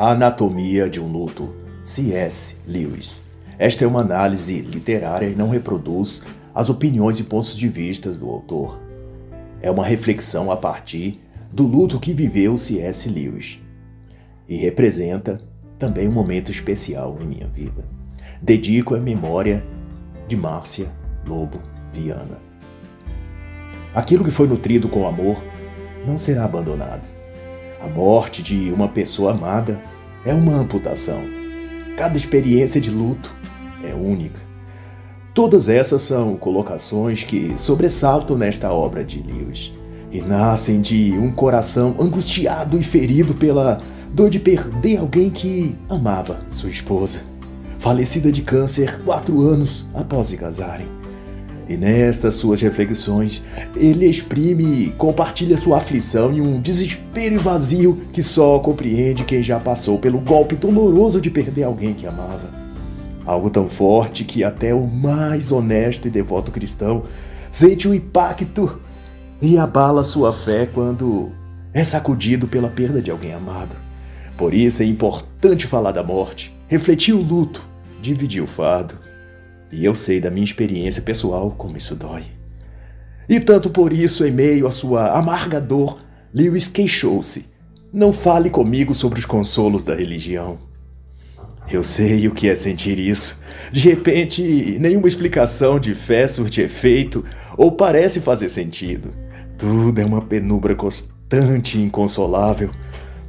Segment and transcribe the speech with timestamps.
[0.00, 1.54] A Anatomia de um Luto,
[1.84, 2.56] C.S.
[2.66, 3.22] Lewis.
[3.58, 8.30] Esta é uma análise literária e não reproduz as opiniões e pontos de vista do
[8.30, 8.80] autor.
[9.60, 11.20] É uma reflexão a partir
[11.52, 13.10] do luto que viveu C.S.
[13.10, 13.58] Lewis
[14.48, 15.38] e representa
[15.78, 17.84] também um momento especial em minha vida.
[18.40, 19.62] Dedico a memória
[20.26, 20.90] de Márcia
[21.26, 21.60] Lobo
[21.92, 22.40] Viana.
[23.94, 25.44] Aquilo que foi nutrido com amor
[26.06, 27.06] não será abandonado.
[27.82, 29.89] A morte de uma pessoa amada
[30.24, 31.22] é uma amputação.
[31.96, 33.34] Cada experiência de luto
[33.82, 34.40] é única.
[35.34, 39.72] Todas essas são colocações que sobressaltam nesta obra de Lewis
[40.10, 43.80] e nascem de um coração angustiado e ferido pela
[44.12, 47.22] dor de perder alguém que amava sua esposa,
[47.78, 50.99] falecida de câncer quatro anos após se casarem.
[51.70, 53.40] E nestas suas reflexões,
[53.76, 59.40] ele exprime e compartilha sua aflição e um desespero e vazio que só compreende quem
[59.40, 62.50] já passou pelo golpe doloroso de perder alguém que amava.
[63.24, 67.04] Algo tão forte que até o mais honesto e devoto cristão
[67.52, 68.80] sente o um impacto
[69.40, 71.30] e abala sua fé quando
[71.72, 73.76] é sacudido pela perda de alguém amado.
[74.36, 77.64] Por isso é importante falar da morte, refletir o luto,
[78.02, 78.98] dividir o fardo
[79.72, 82.24] e eu sei da minha experiência pessoal como isso dói.
[83.28, 85.98] E tanto por isso, em meio à sua amarga dor,
[86.34, 87.46] Lewis queixou-se.
[87.92, 90.58] Não fale comigo sobre os consolos da religião.
[91.70, 93.40] Eu sei o que é sentir isso.
[93.70, 97.24] De repente, nenhuma explicação de fé surte efeito
[97.56, 99.12] ou parece fazer sentido.
[99.56, 102.70] Tudo é uma penumbra constante e inconsolável.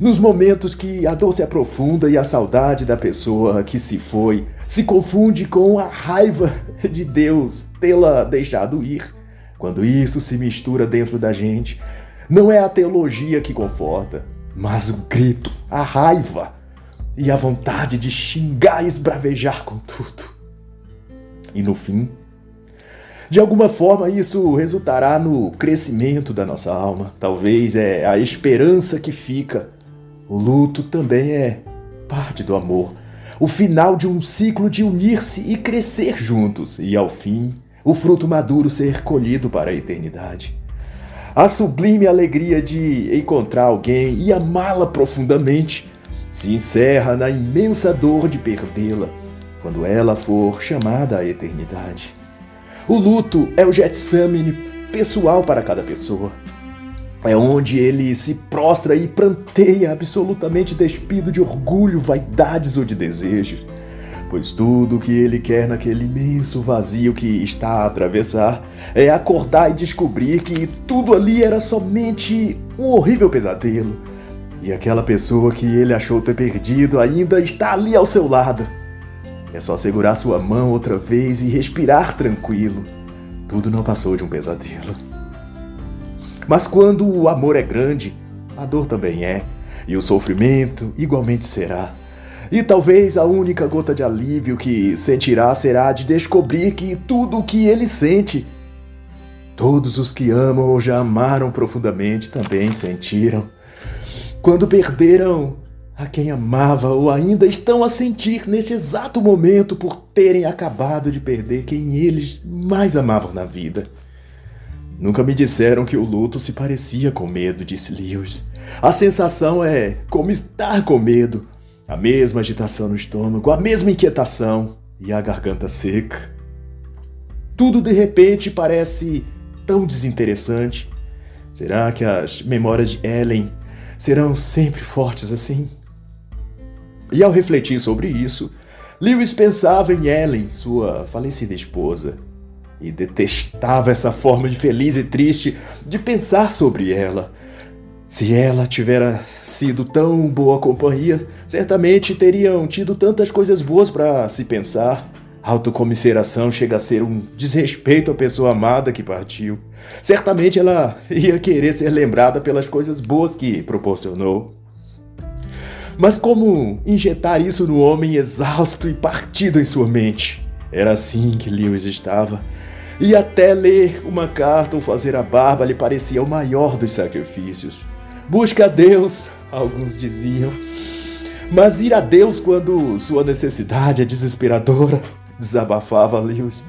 [0.02, 4.48] Nos momentos que a dor se aprofunda e a saudade da pessoa que se foi
[4.68, 6.52] se confunde com a raiva
[6.92, 9.14] de Deus tê-la deixado ir.
[9.60, 11.80] Quando isso se mistura dentro da gente,
[12.28, 16.52] não é a teologia que conforta, mas o grito, a raiva
[17.16, 20.24] e a vontade de xingar e esbravejar com tudo.
[21.54, 22.10] E no fim,
[23.30, 27.14] de alguma forma isso resultará no crescimento da nossa alma.
[27.20, 29.70] Talvez é a esperança que fica
[30.32, 31.60] o luto também é
[32.08, 32.94] parte do amor,
[33.38, 37.54] o final de um ciclo de unir-se e crescer juntos, e ao fim,
[37.84, 40.58] o fruto maduro ser colhido para a eternidade.
[41.36, 45.92] A sublime alegria de encontrar alguém e amá-la profundamente
[46.32, 49.10] se encerra na imensa dor de perdê-la
[49.62, 52.16] quando ela for chamada à eternidade.
[52.88, 54.54] O luto é o Getsemane
[54.94, 56.32] pessoal para cada pessoa.
[57.24, 63.64] É onde ele se prostra e pranteia absolutamente despido de orgulho, vaidades ou de desejos.
[64.32, 68.64] Pois tudo o que ele quer naquele imenso vazio que está a atravessar
[68.96, 73.98] é acordar e descobrir que tudo ali era somente um horrível pesadelo.
[74.62, 78.66] E aquela pessoa que ele achou ter perdido ainda está ali ao seu lado.
[79.54, 82.82] É só segurar sua mão outra vez e respirar tranquilo.
[83.50, 85.11] Tudo não passou de um pesadelo.
[86.52, 88.14] Mas quando o amor é grande,
[88.58, 89.42] a dor também é,
[89.88, 91.94] e o sofrimento igualmente será.
[92.52, 97.44] E talvez a única gota de alívio que sentirá será de descobrir que tudo o
[97.44, 98.46] que ele sente,
[99.56, 103.46] todos os que amam ou já amaram profundamente também sentiram.
[104.42, 105.56] Quando perderam
[105.96, 111.22] a quem amava ou ainda estão a sentir nesse exato momento por terem acabado de
[111.22, 114.01] perder quem eles mais amavam na vida.
[115.02, 118.44] Nunca me disseram que o luto se parecia com medo, disse Lewis.
[118.80, 121.48] A sensação é como estar com medo.
[121.88, 126.30] A mesma agitação no estômago, a mesma inquietação e a garganta seca.
[127.58, 129.26] Tudo de repente parece
[129.66, 130.88] tão desinteressante.
[131.52, 133.52] Será que as memórias de Ellen
[133.98, 135.68] serão sempre fortes assim?
[137.12, 138.54] E ao refletir sobre isso,
[139.02, 142.20] Lewis pensava em Ellen, sua falecida esposa,
[142.82, 147.32] e detestava essa forma de feliz e triste de pensar sobre ela.
[148.10, 154.44] Se ela tivera sido tão boa companhia, certamente teriam tido tantas coisas boas para se
[154.44, 155.10] pensar.
[155.42, 159.58] Autocomisseração chega a ser um desrespeito à pessoa amada que partiu.
[160.04, 164.54] Certamente ela ia querer ser lembrada pelas coisas boas que proporcionou.
[165.98, 170.46] Mas como injetar isso no homem exausto e partido em sua mente?
[170.72, 172.42] Era assim que Lewis estava.
[173.02, 177.84] E até ler uma carta ou fazer a barba lhe parecia o maior dos sacrifícios.
[178.30, 180.52] Busca a Deus, alguns diziam.
[181.52, 185.02] Mas ir a Deus quando sua necessidade é desesperadora,
[185.40, 186.64] desabafava Lewis.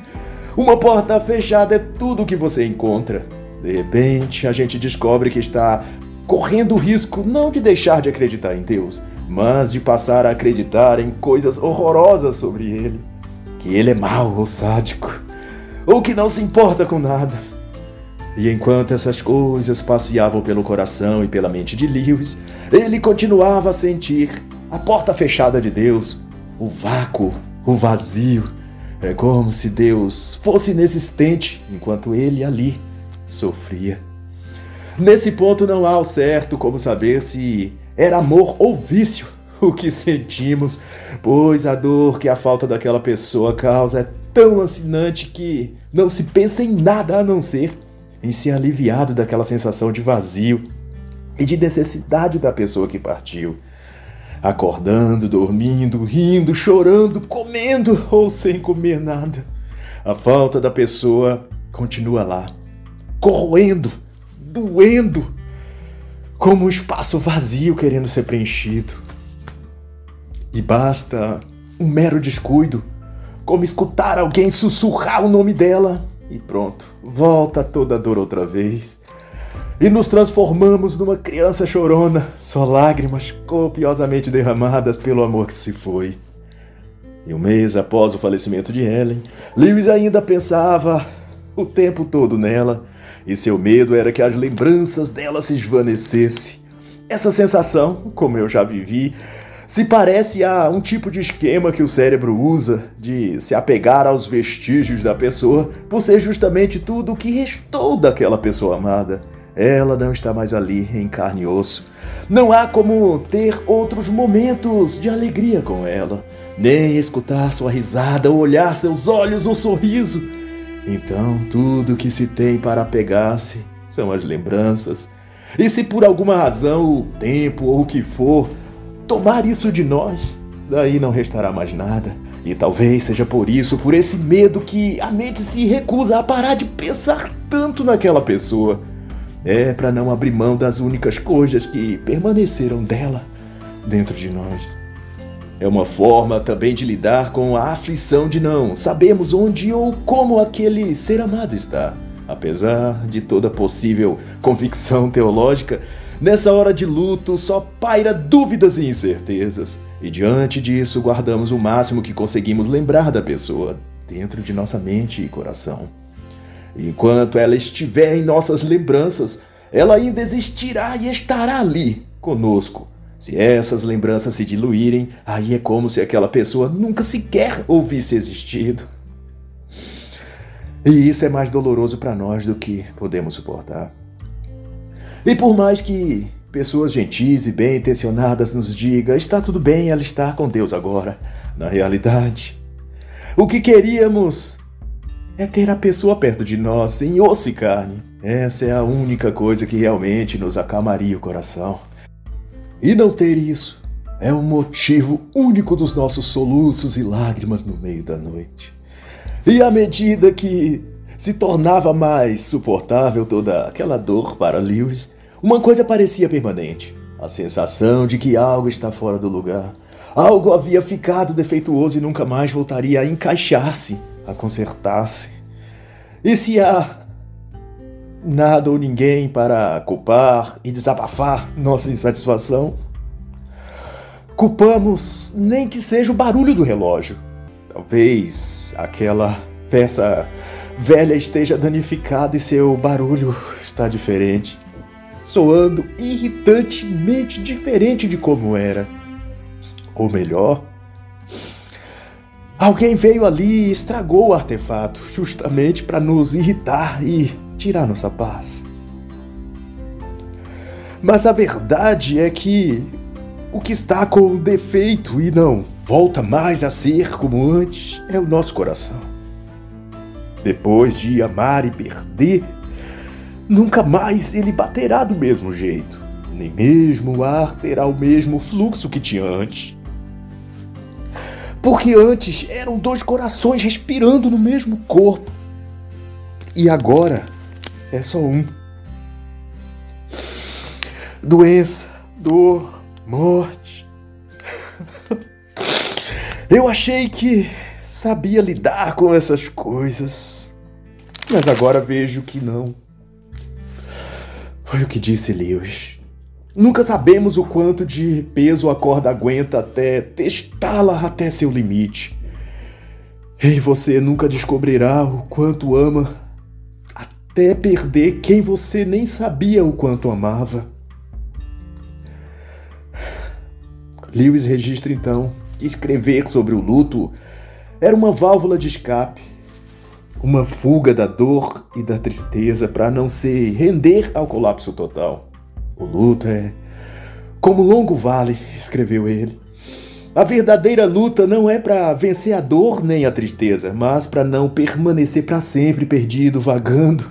[0.56, 3.26] Uma porta fechada é tudo o que você encontra.
[3.62, 5.84] De repente, a gente descobre que está
[6.26, 10.98] correndo o risco não de deixar de acreditar em Deus, mas de passar a acreditar
[10.98, 13.00] em coisas horrorosas sobre ele.
[13.58, 15.20] Que ele é mau ou sádico,
[15.86, 17.38] ou que não se importa com nada.
[18.36, 22.38] E enquanto essas coisas passeavam pelo coração e pela mente de Lewis,
[22.72, 24.30] ele continuava a sentir
[24.70, 26.16] a porta fechada de Deus,
[26.58, 27.34] o vácuo,
[27.66, 28.44] o vazio.
[29.02, 32.80] É como se Deus fosse inexistente enquanto ele ali
[33.26, 34.00] sofria.
[34.96, 39.26] Nesse ponto não há ao certo como saber se era amor ou vício
[39.60, 40.80] o que sentimos,
[41.22, 46.24] pois a dor que a falta daquela pessoa causa é tão lancinante que não se
[46.24, 47.72] pensa em nada a não ser
[48.22, 50.62] em ser aliviado daquela sensação de vazio
[51.38, 53.56] e de necessidade da pessoa que partiu.
[54.40, 59.44] Acordando, dormindo, rindo, chorando, comendo ou sem comer nada.
[60.04, 62.52] A falta da pessoa continua lá,
[63.20, 63.90] corroendo,
[64.38, 65.34] doendo,
[66.38, 68.92] como um espaço vazio querendo ser preenchido.
[70.52, 71.40] E basta
[71.78, 72.82] um mero descuido,
[73.44, 79.00] como escutar alguém sussurrar o nome dela e pronto, volta toda a dor outra vez.
[79.80, 86.16] E nos transformamos numa criança chorona, só lágrimas copiosamente derramadas pelo amor que se foi.
[87.26, 89.22] E um mês após o falecimento de Ellen,
[89.56, 91.06] Lewis ainda pensava
[91.54, 92.84] o tempo todo nela
[93.26, 96.60] e seu medo era que as lembranças dela se esvanecessem.
[97.08, 99.14] Essa sensação, como eu já vivi,
[99.72, 104.26] se parece a um tipo de esquema que o cérebro usa de se apegar aos
[104.26, 109.22] vestígios da pessoa por ser justamente tudo o que restou daquela pessoa amada.
[109.56, 111.90] Ela não está mais ali em carne e osso.
[112.28, 116.22] Não há como ter outros momentos de alegria com ela,
[116.58, 120.22] nem escutar sua risada, ou olhar seus olhos ou sorriso.
[120.86, 125.08] Então, tudo que se tem para apegar-se são as lembranças.
[125.58, 128.50] E se por alguma razão o tempo ou o que for
[129.12, 130.38] tomar isso de nós,
[130.70, 132.16] daí não restará mais nada.
[132.46, 136.54] E talvez seja por isso, por esse medo, que a mente se recusa a parar
[136.54, 138.80] de pensar tanto naquela pessoa.
[139.44, 143.22] É para não abrir mão das únicas coisas que permaneceram dela
[143.86, 144.66] dentro de nós.
[145.60, 150.40] É uma forma também de lidar com a aflição de não sabermos onde ou como
[150.40, 151.92] aquele ser amado está.
[152.26, 155.82] Apesar de toda possível convicção teológica,
[156.22, 159.78] nessa hora de luto só paira dúvidas e incertezas.
[160.00, 163.78] E diante disso, guardamos o máximo que conseguimos lembrar da pessoa
[164.08, 165.88] dentro de nossa mente e coração.
[166.76, 169.42] Enquanto ela estiver em nossas lembranças,
[169.72, 172.88] ela ainda existirá e estará ali conosco,
[173.18, 178.84] se essas lembranças se diluírem, aí é como se aquela pessoa nunca sequer houvesse existido.
[180.84, 184.01] E isso é mais doloroso para nós do que podemos suportar.
[185.24, 190.02] E por mais que pessoas gentis e bem intencionadas nos digam, está tudo bem ela
[190.02, 191.16] estar com Deus agora,
[191.56, 192.60] na realidade,
[193.36, 194.58] o que queríamos
[195.38, 198.02] é ter a pessoa perto de nós, em osso e carne.
[198.22, 201.80] Essa é a única coisa que realmente nos acalmaria o coração.
[202.82, 203.80] E não ter isso
[204.20, 208.72] é o motivo único dos nossos soluços e lágrimas no meio da noite.
[209.46, 210.84] E à medida que
[211.22, 215.08] se tornava mais suportável toda aquela dor para Lewis,
[215.40, 219.72] uma coisa parecia permanente: a sensação de que algo está fora do lugar.
[220.16, 225.28] Algo havia ficado defeituoso e nunca mais voltaria a encaixar-se, a consertar-se.
[226.24, 227.04] E se há
[228.24, 232.74] nada ou ninguém para culpar e desabafar nossa insatisfação.
[234.34, 237.16] Culpamos nem que seja o barulho do relógio.
[237.72, 239.38] Talvez aquela
[239.70, 240.28] peça
[240.78, 244.58] velha esteja danificada e seu barulho está diferente,
[245.24, 248.86] soando irritantemente diferente de como era.
[249.94, 250.62] Ou melhor,
[252.58, 258.64] alguém veio ali e estragou o artefato justamente para nos irritar e tirar nossa paz.
[261.02, 262.82] Mas a verdade é que
[263.52, 268.26] o que está com defeito e não volta mais a ser como antes é o
[268.26, 269.11] nosso coração.
[270.42, 272.44] Depois de amar e perder,
[273.48, 278.88] nunca mais ele baterá do mesmo jeito, nem mesmo o ar terá o mesmo fluxo
[278.88, 279.76] que tinha antes.
[281.62, 285.30] Porque antes eram dois corações respirando no mesmo corpo.
[286.56, 287.24] E agora
[287.92, 288.44] é só um.
[291.22, 293.86] Doença, dor, morte.
[296.50, 297.48] Eu achei que
[298.02, 300.52] sabia lidar com essas coisas,
[301.30, 302.74] mas agora vejo que não.
[304.64, 306.00] Foi o que disse Lewis.
[306.52, 312.18] Nunca sabemos o quanto de peso a corda aguenta até testá-la até seu limite.
[313.40, 316.12] E você nunca descobrirá o quanto ama
[316.92, 320.66] até perder quem você nem sabia o quanto amava.
[324.12, 327.12] Lewis registra então que escrever sobre o luto
[327.82, 329.20] era uma válvula de escape,
[330.22, 335.28] uma fuga da dor e da tristeza para não se render ao colapso total.
[335.76, 336.52] O luto é
[337.40, 339.36] como longo vale, escreveu ele.
[340.14, 344.48] A verdadeira luta não é para vencer a dor nem a tristeza, mas para não
[344.48, 347.04] permanecer para sempre perdido, vagando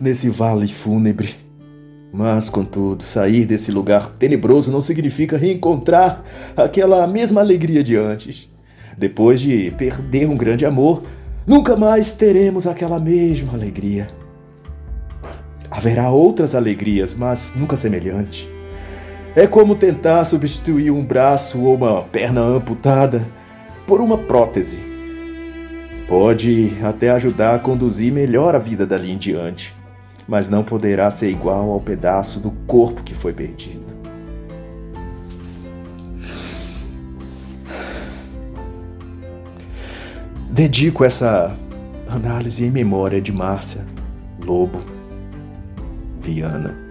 [0.00, 1.30] nesse vale fúnebre.
[2.12, 6.22] Mas, contudo, sair desse lugar tenebroso não significa reencontrar
[6.56, 8.48] aquela mesma alegria de antes.
[8.96, 11.02] Depois de perder um grande amor,
[11.46, 14.08] nunca mais teremos aquela mesma alegria.
[15.70, 18.48] Haverá outras alegrias, mas nunca semelhante.
[19.34, 23.26] É como tentar substituir um braço ou uma perna amputada
[23.86, 24.78] por uma prótese.
[26.08, 29.76] Pode até ajudar a conduzir melhor a vida dali em diante
[30.28, 33.95] mas não poderá ser igual ao pedaço do corpo que foi perdido.
[40.56, 41.54] Dedico essa
[42.08, 43.86] análise em memória de Márcia
[44.42, 44.80] Lobo
[46.18, 46.85] Viana.